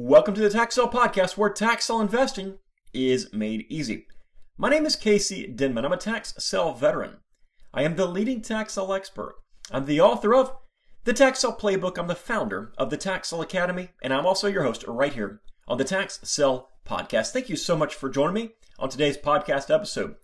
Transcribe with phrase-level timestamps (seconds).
[0.00, 2.58] Welcome to the Tax Podcast, where tax investing
[2.94, 4.06] is made easy.
[4.56, 5.84] My name is Casey Denman.
[5.84, 6.32] I'm a tax
[6.78, 7.16] veteran.
[7.74, 9.34] I am the leading tax expert.
[9.72, 10.52] I'm the author of
[11.02, 11.98] the Tax Playbook.
[11.98, 15.78] I'm the founder of the Tax Academy, and I'm also your host right here on
[15.78, 16.20] the Tax
[16.86, 17.32] Podcast.
[17.32, 20.14] Thank you so much for joining me on today's podcast episode.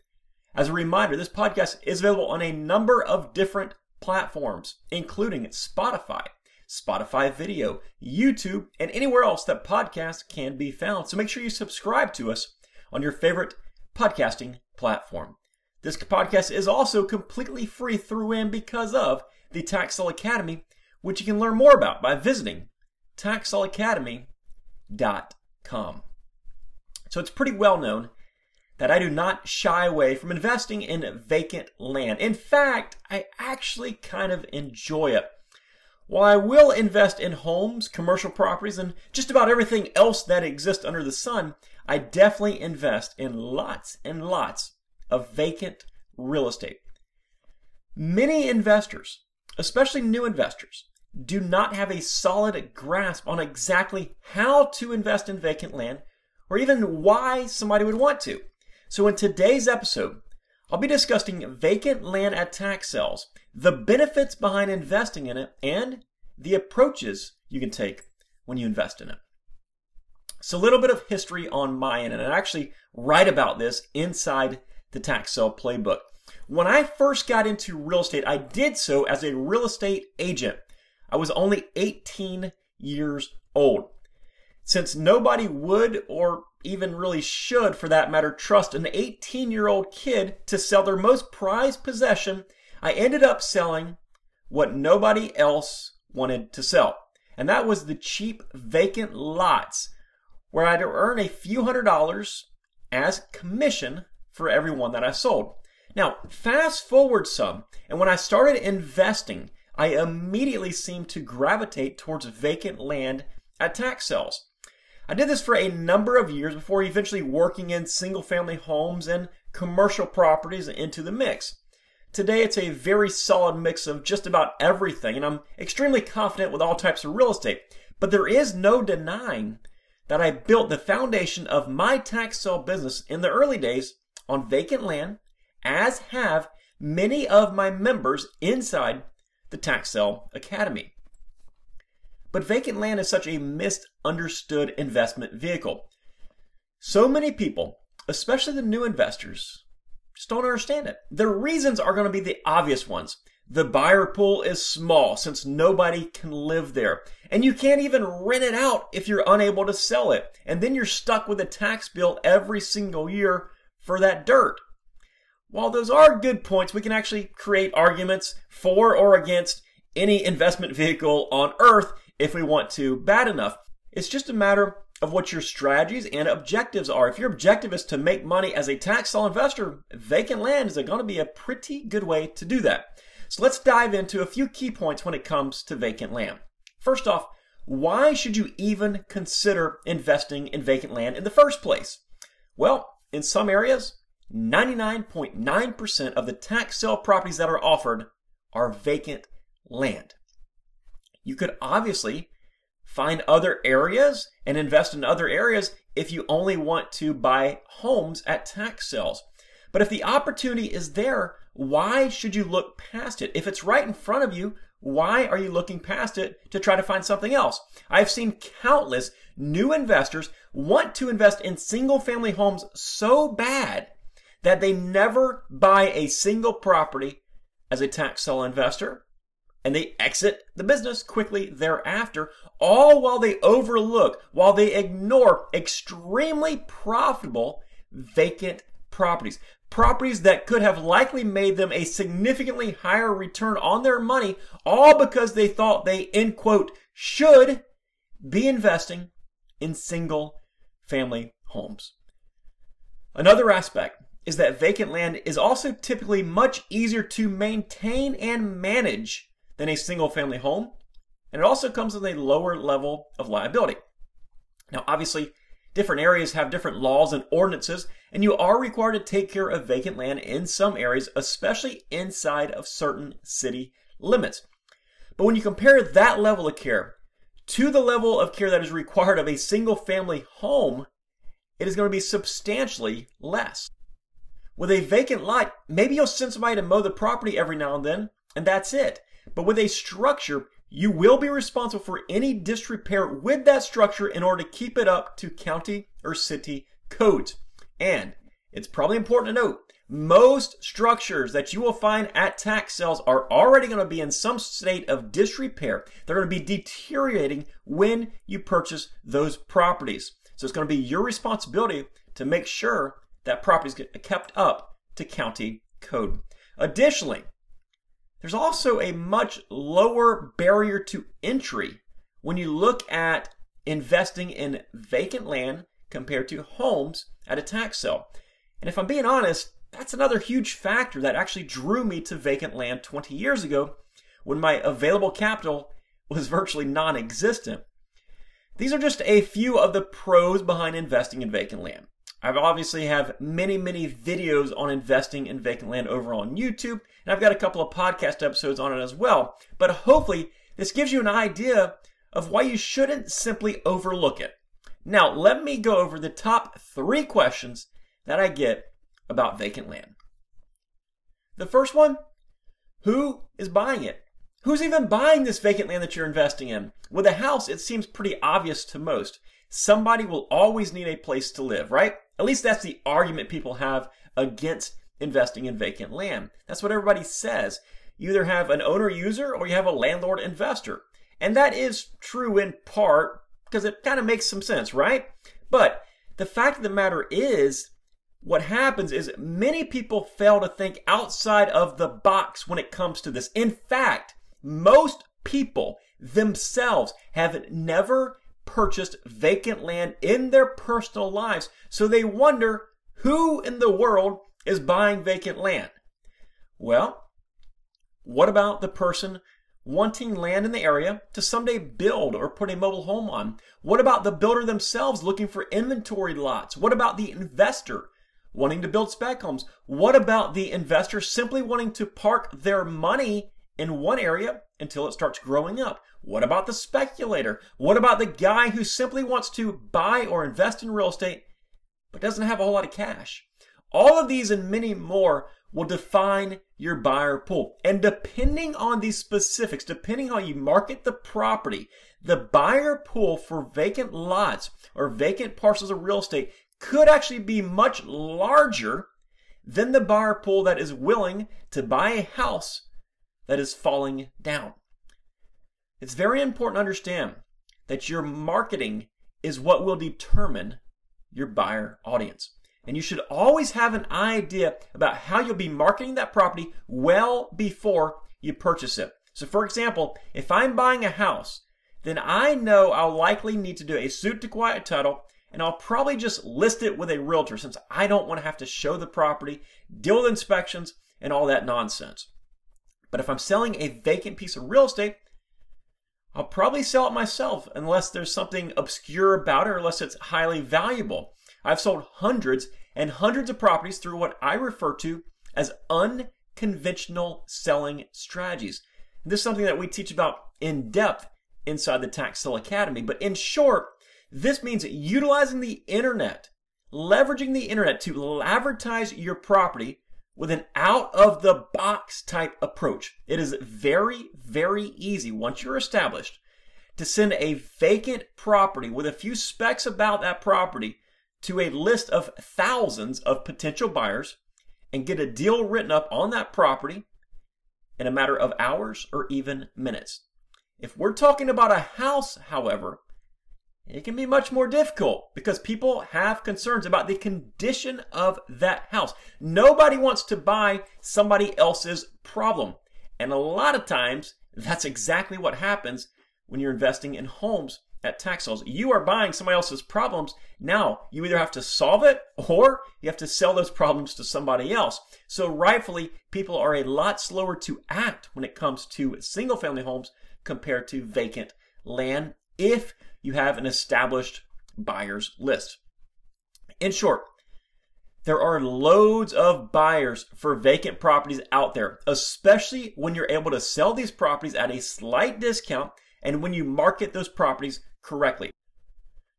[0.54, 6.27] As a reminder, this podcast is available on a number of different platforms, including Spotify,
[6.68, 11.09] Spotify Video, YouTube, and anywhere else that podcasts can be found.
[11.09, 12.55] So make sure you subscribe to us
[12.92, 13.55] on your favorite
[13.96, 15.36] podcasting platform.
[15.82, 19.22] This podcast is also completely free through and because of
[19.52, 20.64] the Tax Sale Academy,
[21.02, 22.69] which you can learn more about by visiting
[23.16, 26.02] taxsaleacademy.com.
[27.10, 28.10] So it's pretty well known
[28.78, 32.19] that I do not shy away from investing in vacant land.
[32.19, 35.27] In fact, I actually kind of enjoy it.
[36.06, 40.84] While I will invest in homes, commercial properties, and just about everything else that exists
[40.84, 41.54] under the sun,
[41.86, 44.72] I definitely invest in lots and lots
[45.11, 45.84] of vacant
[46.16, 46.78] real estate.
[47.96, 49.20] Many investors,
[49.56, 50.84] especially new investors,
[51.24, 56.00] do not have a solid grasp on exactly how to invest in vacant land
[56.50, 58.41] or even why somebody would want to.
[58.89, 60.20] So, in today's episode,
[60.75, 66.05] I'll be discussing vacant land at tax sales, the benefits behind investing in it, and
[66.36, 68.03] the approaches you can take
[68.44, 69.19] when you invest in it.
[70.42, 73.86] So, a little bit of history on my end, and I actually write about this
[73.95, 75.98] inside the tax sale playbook.
[76.48, 80.58] When I first got into real estate, I did so as a real estate agent.
[81.08, 83.91] I was only 18 years old.
[84.65, 89.93] Since nobody would or even really should, for that matter, trust an 18 year old
[89.93, 92.45] kid to sell their most prized possession,
[92.83, 93.98] I ended up selling
[94.48, 96.97] what nobody else wanted to sell.
[97.37, 99.91] And that was the cheap vacant lots
[100.51, 102.47] where I'd earn a few hundred dollars
[102.91, 105.55] as commission for every one that I sold.
[105.95, 112.24] Now, fast forward some, and when I started investing, I immediately seemed to gravitate towards
[112.27, 113.24] vacant land
[113.61, 114.47] at tax sales.
[115.07, 119.07] I did this for a number of years before eventually working in single family homes
[119.07, 121.57] and commercial properties into the mix.
[122.13, 126.63] Today it's a very solid mix of just about everything, and I'm extremely confident with
[126.63, 127.61] all types of real estate.
[128.00, 129.59] But there is no denying
[130.09, 133.94] that I built the foundation of my tax sale business in the early days
[134.26, 135.19] on vacant land,
[135.65, 136.49] as have
[136.81, 139.03] many of my members inside
[139.50, 140.94] the Tax Sale Academy.
[142.34, 145.84] But vacant land is such a misunderstood investment vehicle.
[146.81, 147.76] So many people,
[148.08, 149.64] especially the new investors,
[150.17, 150.96] just don't understand it.
[151.12, 153.19] The reasons are going to be the obvious ones.
[153.49, 157.02] The buyer pool is small since nobody can live there.
[157.31, 160.26] And you can't even rent it out if you're unable to sell it.
[160.44, 164.56] And then you're stuck with a tax bill every single year for that dirt.
[165.50, 169.62] While those are good points, we can actually create arguments for or against
[169.94, 173.56] any investment vehicle on earth if we want to bad enough.
[173.93, 177.08] It's just a matter of what your strategies and objectives are.
[177.08, 180.76] If your objective is to make money as a tax sale investor, vacant land is
[180.76, 182.87] going to be a pretty good way to do that.
[183.29, 186.38] So let's dive into a few key points when it comes to vacant land.
[186.81, 187.26] First off,
[187.67, 192.00] why should you even consider investing in vacant land in the first place?
[192.56, 193.97] Well, in some areas,
[194.32, 198.06] 99.9% of the tax sale properties that are offered
[198.53, 199.26] are vacant
[199.69, 200.14] land.
[201.25, 202.29] You could obviously
[202.85, 208.23] find other areas and invest in other areas if you only want to buy homes
[208.26, 209.23] at tax sales.
[209.73, 213.32] But if the opportunity is there, why should you look past it?
[213.35, 216.76] If it's right in front of you, why are you looking past it to try
[216.76, 217.58] to find something else?
[217.88, 223.88] I've seen countless new investors want to invest in single family homes so bad
[224.43, 227.23] that they never buy a single property
[227.70, 229.04] as a tax sale investor
[229.64, 232.31] and they exit the business quickly thereafter,
[232.61, 239.38] all while they overlook, while they ignore extremely profitable vacant properties.
[239.71, 244.37] Properties that could have likely made them a significantly higher return on their money,
[244.67, 247.65] all because they thought they, end quote, should
[248.29, 249.11] be investing
[249.61, 250.43] in single
[250.87, 251.94] family homes.
[253.15, 259.31] Another aspect is that vacant land is also typically much easier to maintain and manage
[259.56, 260.71] than a single family home,
[261.33, 263.77] and it also comes with a lower level of liability.
[264.73, 265.33] Now, obviously,
[265.75, 269.67] different areas have different laws and ordinances, and you are required to take care of
[269.67, 274.47] vacant land in some areas, especially inside of certain city limits.
[275.17, 276.95] But when you compare that level of care
[277.47, 280.87] to the level of care that is required of a single family home,
[281.59, 283.71] it is going to be substantially less.
[284.57, 287.85] With a vacant lot, maybe you'll send somebody to mow the property every now and
[287.85, 289.00] then, and that's it.
[289.35, 294.23] But with a structure, you will be responsible for any disrepair with that structure in
[294.23, 297.37] order to keep it up to county or city codes.
[297.79, 298.15] And
[298.53, 303.31] it's probably important to note most structures that you will find at tax sales are
[303.31, 305.85] already going to be in some state of disrepair.
[306.06, 310.12] They're going to be deteriorating when you purchase those properties.
[310.37, 311.85] So it's going to be your responsibility
[312.15, 316.21] to make sure that properties get kept up to county code.
[316.56, 317.25] Additionally,
[318.25, 321.81] there's also a much lower barrier to entry
[322.23, 323.29] when you look at
[323.67, 328.06] investing in vacant land compared to homes at a tax sale.
[328.62, 332.56] And if I'm being honest, that's another huge factor that actually drew me to vacant
[332.56, 333.75] land 20 years ago
[334.25, 335.69] when my available capital
[336.09, 337.61] was virtually non existent.
[338.56, 341.88] These are just a few of the pros behind investing in vacant land.
[342.25, 347.12] I've obviously have many, many videos on investing in vacant land over on YouTube, and
[347.12, 349.37] I've got a couple of podcast episodes on it as well.
[349.59, 351.75] But hopefully, this gives you an idea
[352.15, 354.32] of why you shouldn't simply overlook it.
[354.87, 357.67] Now, let me go over the top three questions
[358.06, 358.65] that I get
[359.11, 359.94] about vacant land.
[361.37, 361.99] The first one
[362.85, 364.00] who is buying it?
[364.44, 366.73] Who's even buying this vacant land that you're investing in?
[366.91, 369.19] With a house, it seems pretty obvious to most.
[369.56, 371.95] Somebody will always need a place to live, right?
[372.19, 376.31] At least that's the argument people have against investing in vacant land.
[376.49, 377.61] That's what everybody says.
[377.97, 380.83] You either have an owner user or you have a landlord investor.
[381.21, 385.06] And that is true in part because it kind of makes some sense, right?
[385.51, 385.85] But
[386.17, 387.71] the fact of the matter is,
[388.23, 393.00] what happens is many people fail to think outside of the box when it comes
[393.03, 393.31] to this.
[393.37, 401.87] In fact, most people themselves have never purchased vacant land in their personal lives, so
[401.87, 402.69] they wonder
[402.99, 405.70] who in the world is buying vacant land.
[406.58, 407.05] Well,
[408.02, 409.20] what about the person
[409.64, 413.38] wanting land in the area to someday build or put a mobile home on?
[413.62, 416.56] What about the builder themselves looking for inventory lots?
[416.56, 417.88] What about the investor
[418.32, 419.47] wanting to build spec homes?
[419.67, 424.93] What about the investor simply wanting to park their money in one area until it
[424.93, 425.83] starts growing up?
[426.01, 427.41] What about the speculator?
[427.56, 431.25] What about the guy who simply wants to buy or invest in real estate
[431.93, 433.27] but doesn't have a whole lot of cash?
[433.73, 437.56] All of these and many more will define your buyer pool.
[437.65, 441.69] And depending on these specifics, depending on how you market the property,
[442.03, 447.41] the buyer pool for vacant lots or vacant parcels of real estate could actually be
[447.41, 448.89] much larger
[449.47, 452.63] than the buyer pool that is willing to buy a house
[453.26, 454.55] that is falling down.
[455.81, 457.17] It's very important to understand
[457.67, 458.87] that your marketing
[459.23, 460.59] is what will determine
[461.12, 462.31] your buyer audience.
[462.67, 467.31] And you should always have an idea about how you'll be marketing that property well
[467.37, 468.93] before you purchase it.
[469.12, 471.43] So, for example, if I'm buying a house,
[471.82, 475.56] then I know I'll likely need to do a suit to quiet title and I'll
[475.56, 478.76] probably just list it with a realtor since I don't want to have to show
[478.76, 479.43] the property,
[479.81, 482.06] deal with inspections, and all that nonsense.
[482.94, 484.94] But if I'm selling a vacant piece of real estate,
[486.14, 490.41] I'll probably sell it myself unless there's something obscure about it or unless it's highly
[490.41, 491.11] valuable.
[491.45, 495.02] I've sold hundreds and hundreds of properties through what I refer to
[495.35, 498.62] as unconventional selling strategies.
[499.04, 501.09] This is something that we teach about in depth
[501.47, 502.83] inside the Tax Academy.
[502.83, 503.71] But in short,
[504.12, 506.28] this means utilizing the internet,
[506.73, 509.80] leveraging the internet to advertise your property
[510.16, 512.97] with an out of the box type approach.
[513.06, 516.18] It is very, very easy once you're established
[516.76, 520.76] to send a vacant property with a few specs about that property
[521.23, 524.16] to a list of thousands of potential buyers
[524.73, 526.85] and get a deal written up on that property
[527.78, 530.06] in a matter of hours or even minutes.
[530.59, 532.80] If we're talking about a house, however,
[533.66, 538.66] it can be much more difficult because people have concerns about the condition of that
[538.71, 538.92] house.
[539.18, 542.56] Nobody wants to buy somebody else's problem.
[542.99, 545.88] And a lot of times, that's exactly what happens
[546.26, 548.42] when you're investing in homes at tax sales.
[548.47, 550.14] You are buying somebody else's problems.
[550.38, 554.04] Now, you either have to solve it or you have to sell those problems to
[554.04, 554.80] somebody else.
[555.06, 559.62] So, rightfully, people are a lot slower to act when it comes to single family
[559.62, 559.90] homes
[560.23, 561.33] compared to vacant
[561.64, 564.23] land if you have an established
[564.57, 565.59] buyers list.
[566.61, 567.03] In short,
[568.05, 573.41] there are loads of buyers for vacant properties out there, especially when you're able to
[573.41, 575.73] sell these properties at a slight discount
[576.03, 578.31] and when you market those properties correctly.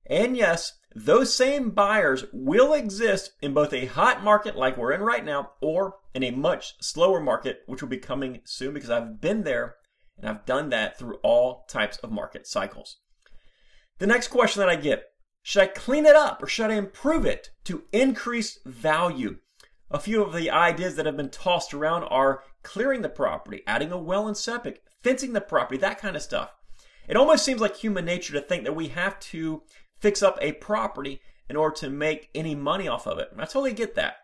[0.08, 5.02] And yes, those same buyers will exist in both a hot market like we're in
[5.02, 9.20] right now or in a much slower market, which will be coming soon because I've
[9.20, 9.76] been there
[10.18, 13.00] and I've done that through all types of market cycles.
[13.98, 15.06] The next question that I get
[15.42, 19.38] should I clean it up or should I improve it to increase value?
[19.90, 23.92] A few of the ideas that have been tossed around are clearing the property, adding
[23.92, 26.52] a well and septic, fencing the property, that kind of stuff.
[27.08, 29.62] It almost seems like human nature to think that we have to
[30.00, 33.30] fix up a property in order to make any money off of it.
[33.38, 34.16] I totally get that.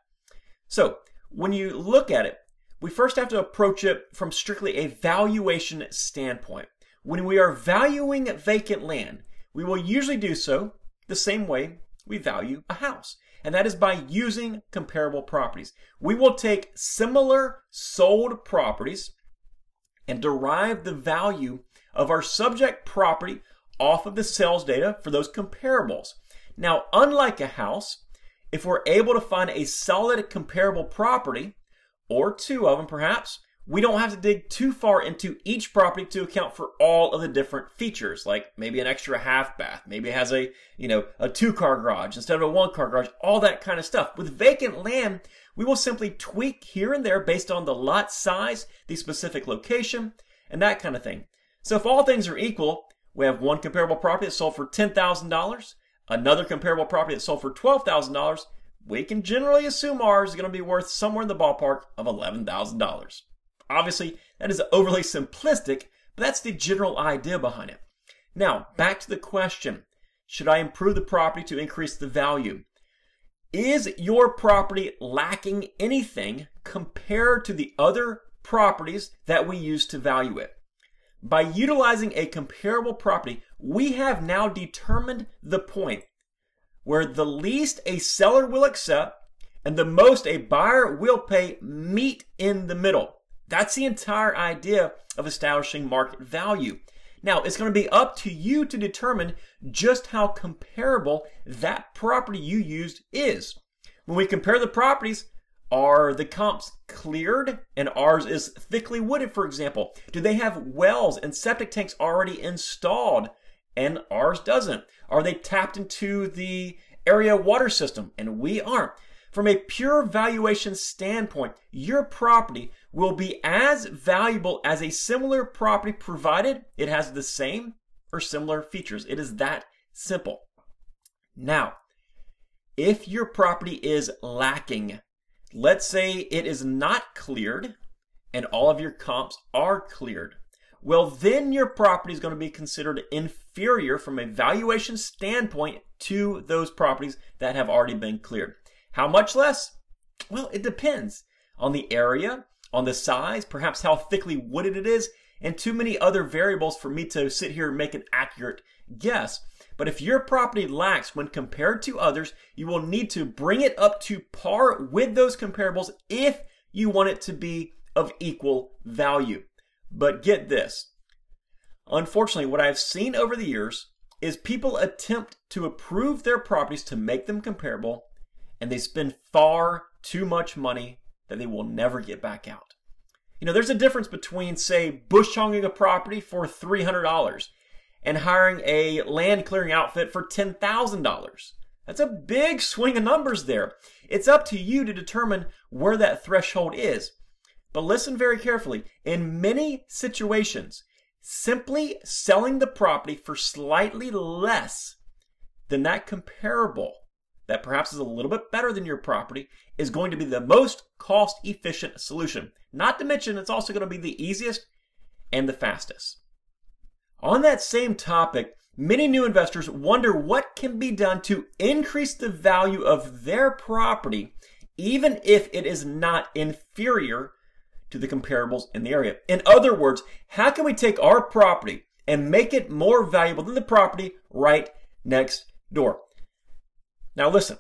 [0.68, 0.98] So,
[1.30, 2.40] when you look at it,
[2.82, 6.68] we first have to approach it from strictly a valuation standpoint.
[7.04, 9.24] When we are valuing vacant land,
[9.54, 10.74] we will usually do so
[11.08, 15.74] the same way we value a house, and that is by using comparable properties.
[16.00, 19.12] We will take similar sold properties
[20.08, 21.60] and derive the value
[21.94, 23.42] of our subject property
[23.80, 26.10] off of the sales data for those comparables.
[26.56, 28.06] Now, unlike a house,
[28.52, 31.56] if we're able to find a solid comparable property,
[32.10, 33.40] or two of them perhaps,
[33.72, 37.22] we don't have to dig too far into each property to account for all of
[37.22, 41.06] the different features, like maybe an extra half bath, maybe it has a, you know,
[41.20, 44.18] a two car garage instead of a one car garage, all that kind of stuff.
[44.18, 45.22] With vacant land,
[45.56, 50.12] we will simply tweak here and there based on the lot size, the specific location,
[50.50, 51.24] and that kind of thing.
[51.64, 55.74] So if all things are equal, we have one comparable property that sold for $10,000,
[56.10, 58.42] another comparable property that sold for $12,000,
[58.86, 62.06] we can generally assume ours is going to be worth somewhere in the ballpark of
[62.06, 63.22] $11,000.
[63.72, 65.84] Obviously, that is overly simplistic,
[66.16, 67.80] but that's the general idea behind it.
[68.36, 69.84] Now, back to the question
[70.28, 72.64] Should I improve the property to increase the value?
[73.54, 80.38] Is your property lacking anything compared to the other properties that we use to value
[80.38, 80.54] it?
[81.24, 86.04] By utilizing a comparable property, we have now determined the point
[86.84, 89.18] where the least a seller will accept
[89.64, 93.21] and the most a buyer will pay meet in the middle.
[93.52, 96.80] That's the entire idea of establishing market value.
[97.22, 99.36] Now, it's going to be up to you to determine
[99.70, 103.60] just how comparable that property you used is.
[104.06, 105.26] When we compare the properties,
[105.70, 109.96] are the comps cleared and ours is thickly wooded, for example?
[110.14, 113.32] Do they have wells and septic tanks already installed
[113.76, 114.86] and ours doesn't?
[115.10, 118.94] Are they tapped into the area water system and we aren't?
[119.32, 125.94] From a pure valuation standpoint, your property will be as valuable as a similar property
[125.94, 127.76] provided it has the same
[128.12, 129.06] or similar features.
[129.08, 130.42] It is that simple.
[131.34, 131.76] Now,
[132.76, 135.00] if your property is lacking,
[135.54, 137.76] let's say it is not cleared
[138.34, 140.36] and all of your comps are cleared,
[140.82, 146.44] well, then your property is going to be considered inferior from a valuation standpoint to
[146.48, 148.56] those properties that have already been cleared.
[148.94, 149.78] How much less?
[150.30, 151.24] Well, it depends
[151.58, 155.10] on the area, on the size, perhaps how thickly wooded it is,
[155.42, 158.62] and too many other variables for me to sit here and make an accurate
[158.98, 159.40] guess.
[159.78, 163.78] But if your property lacks when compared to others, you will need to bring it
[163.80, 169.44] up to par with those comparables if you want it to be of equal value.
[169.92, 170.92] But get this.
[171.88, 173.88] Unfortunately, what I've seen over the years
[174.22, 178.04] is people attempt to approve their properties to make them comparable,
[178.62, 182.76] and they spend far too much money that they will never get back out.
[183.40, 187.48] You know, there's a difference between, say, bush hogging a property for $300
[188.04, 191.52] and hiring a land clearing outfit for $10,000.
[191.88, 193.74] That's a big swing of numbers there.
[194.08, 197.12] It's up to you to determine where that threshold is.
[197.74, 198.84] But listen very carefully.
[199.04, 200.84] In many situations,
[201.22, 204.98] simply selling the property for slightly less
[205.70, 206.94] than that comparable
[207.48, 210.42] that perhaps is a little bit better than your property is going to be the
[210.42, 212.52] most cost efficient solution.
[212.72, 214.68] Not to mention, it's also going to be the easiest
[215.34, 216.22] and the fastest.
[217.22, 222.30] On that same topic, many new investors wonder what can be done to increase the
[222.30, 224.34] value of their property,
[224.78, 227.32] even if it is not inferior
[227.92, 229.18] to the comparables in the area.
[229.28, 233.56] In other words, how can we take our property and make it more valuable than
[233.56, 234.70] the property right
[235.04, 236.00] next door?
[237.16, 237.58] Now, listen,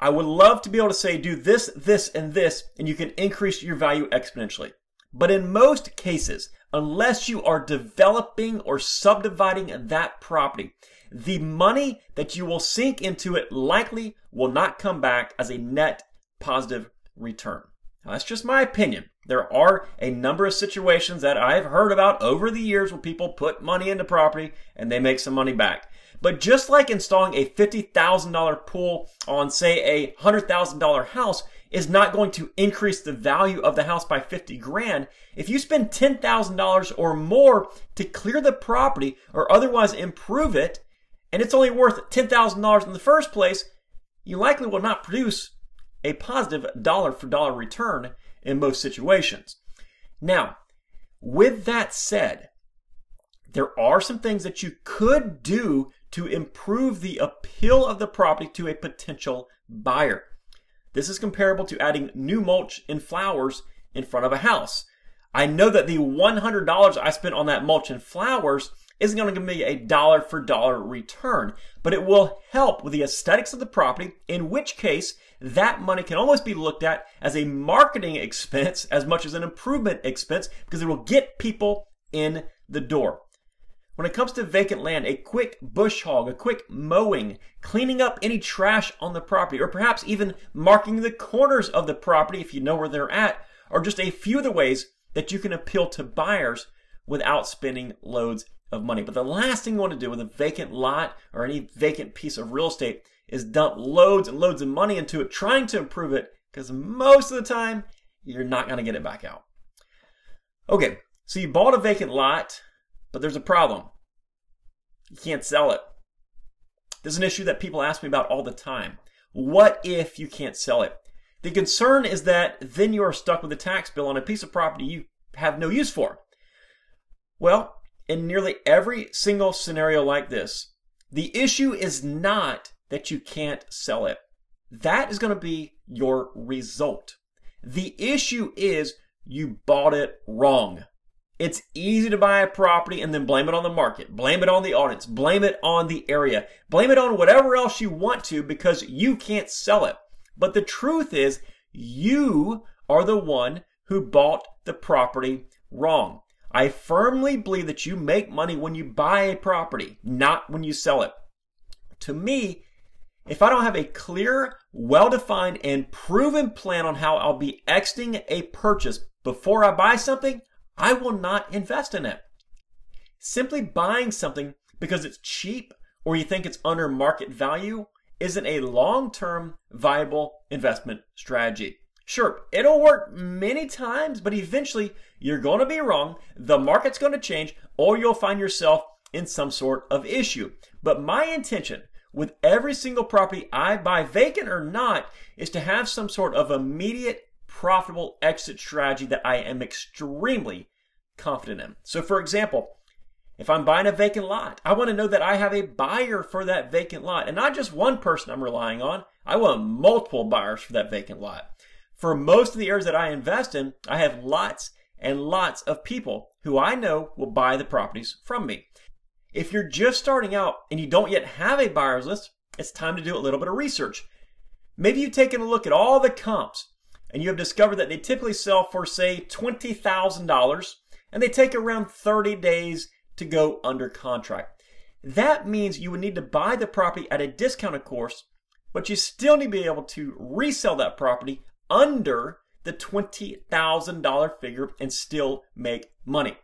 [0.00, 2.94] I would love to be able to say, do this, this, and this, and you
[2.94, 4.72] can increase your value exponentially.
[5.12, 10.74] But in most cases, unless you are developing or subdividing that property,
[11.12, 15.58] the money that you will sink into it likely will not come back as a
[15.58, 16.02] net
[16.40, 17.62] positive return.
[18.04, 19.04] Now, that's just my opinion.
[19.26, 23.30] There are a number of situations that I've heard about over the years where people
[23.30, 25.88] put money into property and they make some money back.
[26.20, 32.30] But just like installing a $50,000 pool on, say, a $100,000 house is not going
[32.30, 37.16] to increase the value of the house by 50 grand, if you spend $10,000 or
[37.16, 40.78] more to clear the property or otherwise improve it,
[41.32, 43.64] and it's only worth $10,000 in the first place,
[44.22, 45.50] you likely will not produce
[46.04, 49.56] a positive dollar for dollar return in most situations.
[50.20, 50.58] Now,
[51.20, 52.50] with that said,
[53.52, 58.48] there are some things that you could do to improve the appeal of the property
[58.48, 60.22] to a potential buyer.
[60.92, 64.84] This is comparable to adding new mulch and flowers in front of a house.
[65.34, 69.40] I know that the $100 I spent on that mulch and flowers isn't going to
[69.40, 73.58] give me a dollar for dollar return, but it will help with the aesthetics of
[73.58, 78.14] the property, in which case that money can almost be looked at as a marketing
[78.14, 83.22] expense as much as an improvement expense because it will get people in the door.
[83.96, 88.18] When it comes to vacant land, a quick bush hog, a quick mowing, cleaning up
[88.22, 92.52] any trash on the property, or perhaps even marking the corners of the property if
[92.52, 95.52] you know where they're at, are just a few of the ways that you can
[95.52, 96.66] appeal to buyers
[97.06, 99.02] without spending loads of money.
[99.02, 102.14] But the last thing you want to do with a vacant lot or any vacant
[102.14, 105.78] piece of real estate is dump loads and loads of money into it trying to
[105.78, 107.84] improve it because most of the time
[108.24, 109.44] you're not going to get it back out.
[110.68, 112.60] Okay, so you bought a vacant lot,
[113.14, 113.84] but there's a problem.
[115.08, 115.80] You can't sell it.
[117.04, 118.98] This is an issue that people ask me about all the time.
[119.32, 120.96] What if you can't sell it?
[121.42, 124.42] The concern is that then you are stuck with a tax bill on a piece
[124.42, 125.04] of property you
[125.36, 126.18] have no use for.
[127.38, 127.76] Well,
[128.08, 130.74] in nearly every single scenario like this,
[131.08, 134.18] the issue is not that you can't sell it.
[134.72, 137.14] That is going to be your result.
[137.62, 138.94] The issue is
[139.24, 140.86] you bought it wrong.
[141.44, 144.48] It's easy to buy a property and then blame it on the market, blame it
[144.48, 148.24] on the audience, blame it on the area, blame it on whatever else you want
[148.24, 149.94] to because you can't sell it.
[150.38, 156.20] But the truth is, you are the one who bought the property wrong.
[156.50, 160.72] I firmly believe that you make money when you buy a property, not when you
[160.72, 161.12] sell it.
[162.00, 162.64] To me,
[163.28, 167.62] if I don't have a clear, well defined, and proven plan on how I'll be
[167.68, 170.40] exiting a purchase before I buy something,
[170.76, 172.20] I will not invest in it.
[173.18, 175.72] Simply buying something because it's cheap
[176.04, 177.86] or you think it's under market value
[178.20, 181.78] isn't a long term viable investment strategy.
[182.06, 187.12] Sure, it'll work many times, but eventually you're going to be wrong, the market's going
[187.12, 190.52] to change, or you'll find yourself in some sort of issue.
[190.82, 195.06] But my intention with every single property I buy, vacant or not,
[195.36, 197.22] is to have some sort of immediate
[197.54, 200.68] profitable exit strategy that I am extremely
[201.16, 201.76] confident in.
[201.84, 202.70] So, for example,
[203.38, 206.24] if I'm buying a vacant lot, I want to know that I have a buyer
[206.24, 209.04] for that vacant lot and not just one person I'm relying on.
[209.24, 211.44] I want multiple buyers for that vacant lot.
[211.94, 215.84] For most of the areas that I invest in, I have lots and lots of
[215.84, 218.66] people who I know will buy the properties from me.
[219.32, 222.96] If you're just starting out and you don't yet have a buyer's list, it's time
[222.96, 224.04] to do a little bit of research.
[224.76, 226.73] Maybe you've taken a look at all the comps
[227.14, 230.74] and you have discovered that they typically sell for, say, $20,000
[231.12, 234.60] and they take around 30 days to go under contract.
[235.04, 238.24] That means you would need to buy the property at a discount, of course,
[238.72, 244.70] but you still need to be able to resell that property under the $20,000 figure
[244.80, 246.36] and still make money.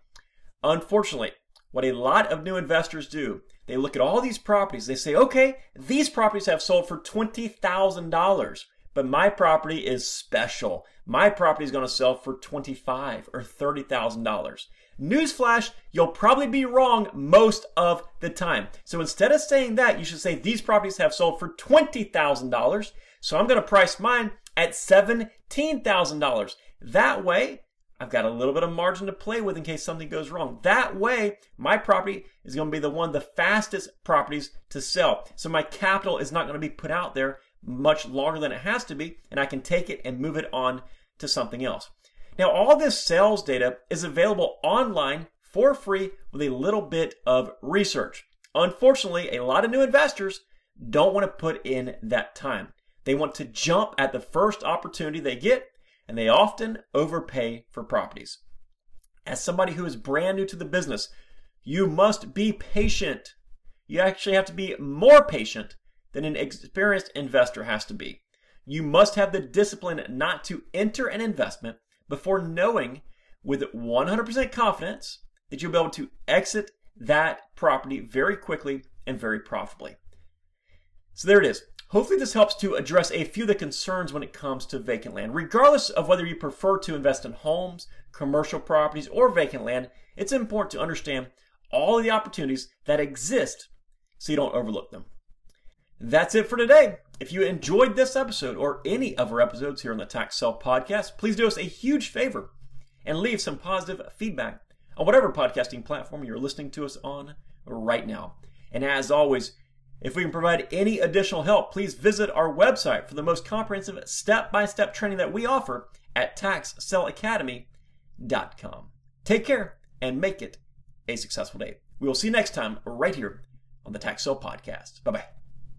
[0.62, 1.32] Unfortunately,
[1.72, 5.16] what a lot of new investors do, they look at all these properties, they say,
[5.16, 10.86] okay, these properties have sold for $20,000, but my property is special.
[11.06, 14.66] My property is going to sell for 25 or $30,000.
[15.00, 18.68] Newsflash, you'll probably be wrong most of the time.
[18.84, 22.92] So instead of saying that, you should say these properties have sold for $20,000.
[23.20, 26.54] So I'm going to price mine at $17,000.
[26.82, 27.60] That way,
[27.98, 30.58] I've got a little bit of margin to play with in case something goes wrong.
[30.62, 35.28] That way, my property is going to be the one the fastest properties to sell.
[35.36, 38.60] So my capital is not going to be put out there much longer than it
[38.60, 40.82] has to be, and I can take it and move it on
[41.18, 41.90] to something else.
[42.38, 47.52] Now, all this sales data is available online for free with a little bit of
[47.60, 48.24] research.
[48.54, 50.40] Unfortunately, a lot of new investors
[50.88, 52.68] don't want to put in that time.
[53.04, 55.68] They want to jump at the first opportunity they get
[56.08, 58.38] and they often overpay for properties.
[59.26, 61.08] As somebody who is brand new to the business,
[61.62, 63.34] you must be patient.
[63.86, 65.76] You actually have to be more patient
[66.12, 68.22] than an experienced investor has to be.
[68.66, 71.76] you must have the discipline not to enter an investment
[72.08, 73.02] before knowing
[73.42, 75.18] with 100% confidence
[75.48, 79.96] that you'll be able to exit that property very quickly and very profitably.
[81.14, 81.62] So there it is.
[81.88, 85.14] Hopefully, this helps to address a few of the concerns when it comes to vacant
[85.14, 85.34] land.
[85.34, 90.30] Regardless of whether you prefer to invest in homes, commercial properties, or vacant land, it's
[90.30, 91.26] important to understand
[91.72, 93.68] all of the opportunities that exist
[94.18, 95.06] so you don't overlook them.
[96.00, 96.96] That's it for today.
[97.20, 100.58] If you enjoyed this episode or any of our episodes here on the Tax Sale
[100.62, 102.52] podcast, please do us a huge favor
[103.04, 104.62] and leave some positive feedback
[104.96, 107.34] on whatever podcasting platform you're listening to us on
[107.66, 108.36] right now.
[108.72, 109.52] And as always,
[110.00, 114.02] if we can provide any additional help, please visit our website for the most comprehensive
[114.06, 118.86] step by step training that we offer at taxsaleacademy.com.
[119.24, 120.56] Take care and make it
[121.06, 121.76] a successful day.
[121.98, 123.42] We will see you next time right here
[123.84, 125.04] on the Tax Sale Podcast.
[125.04, 125.24] Bye bye.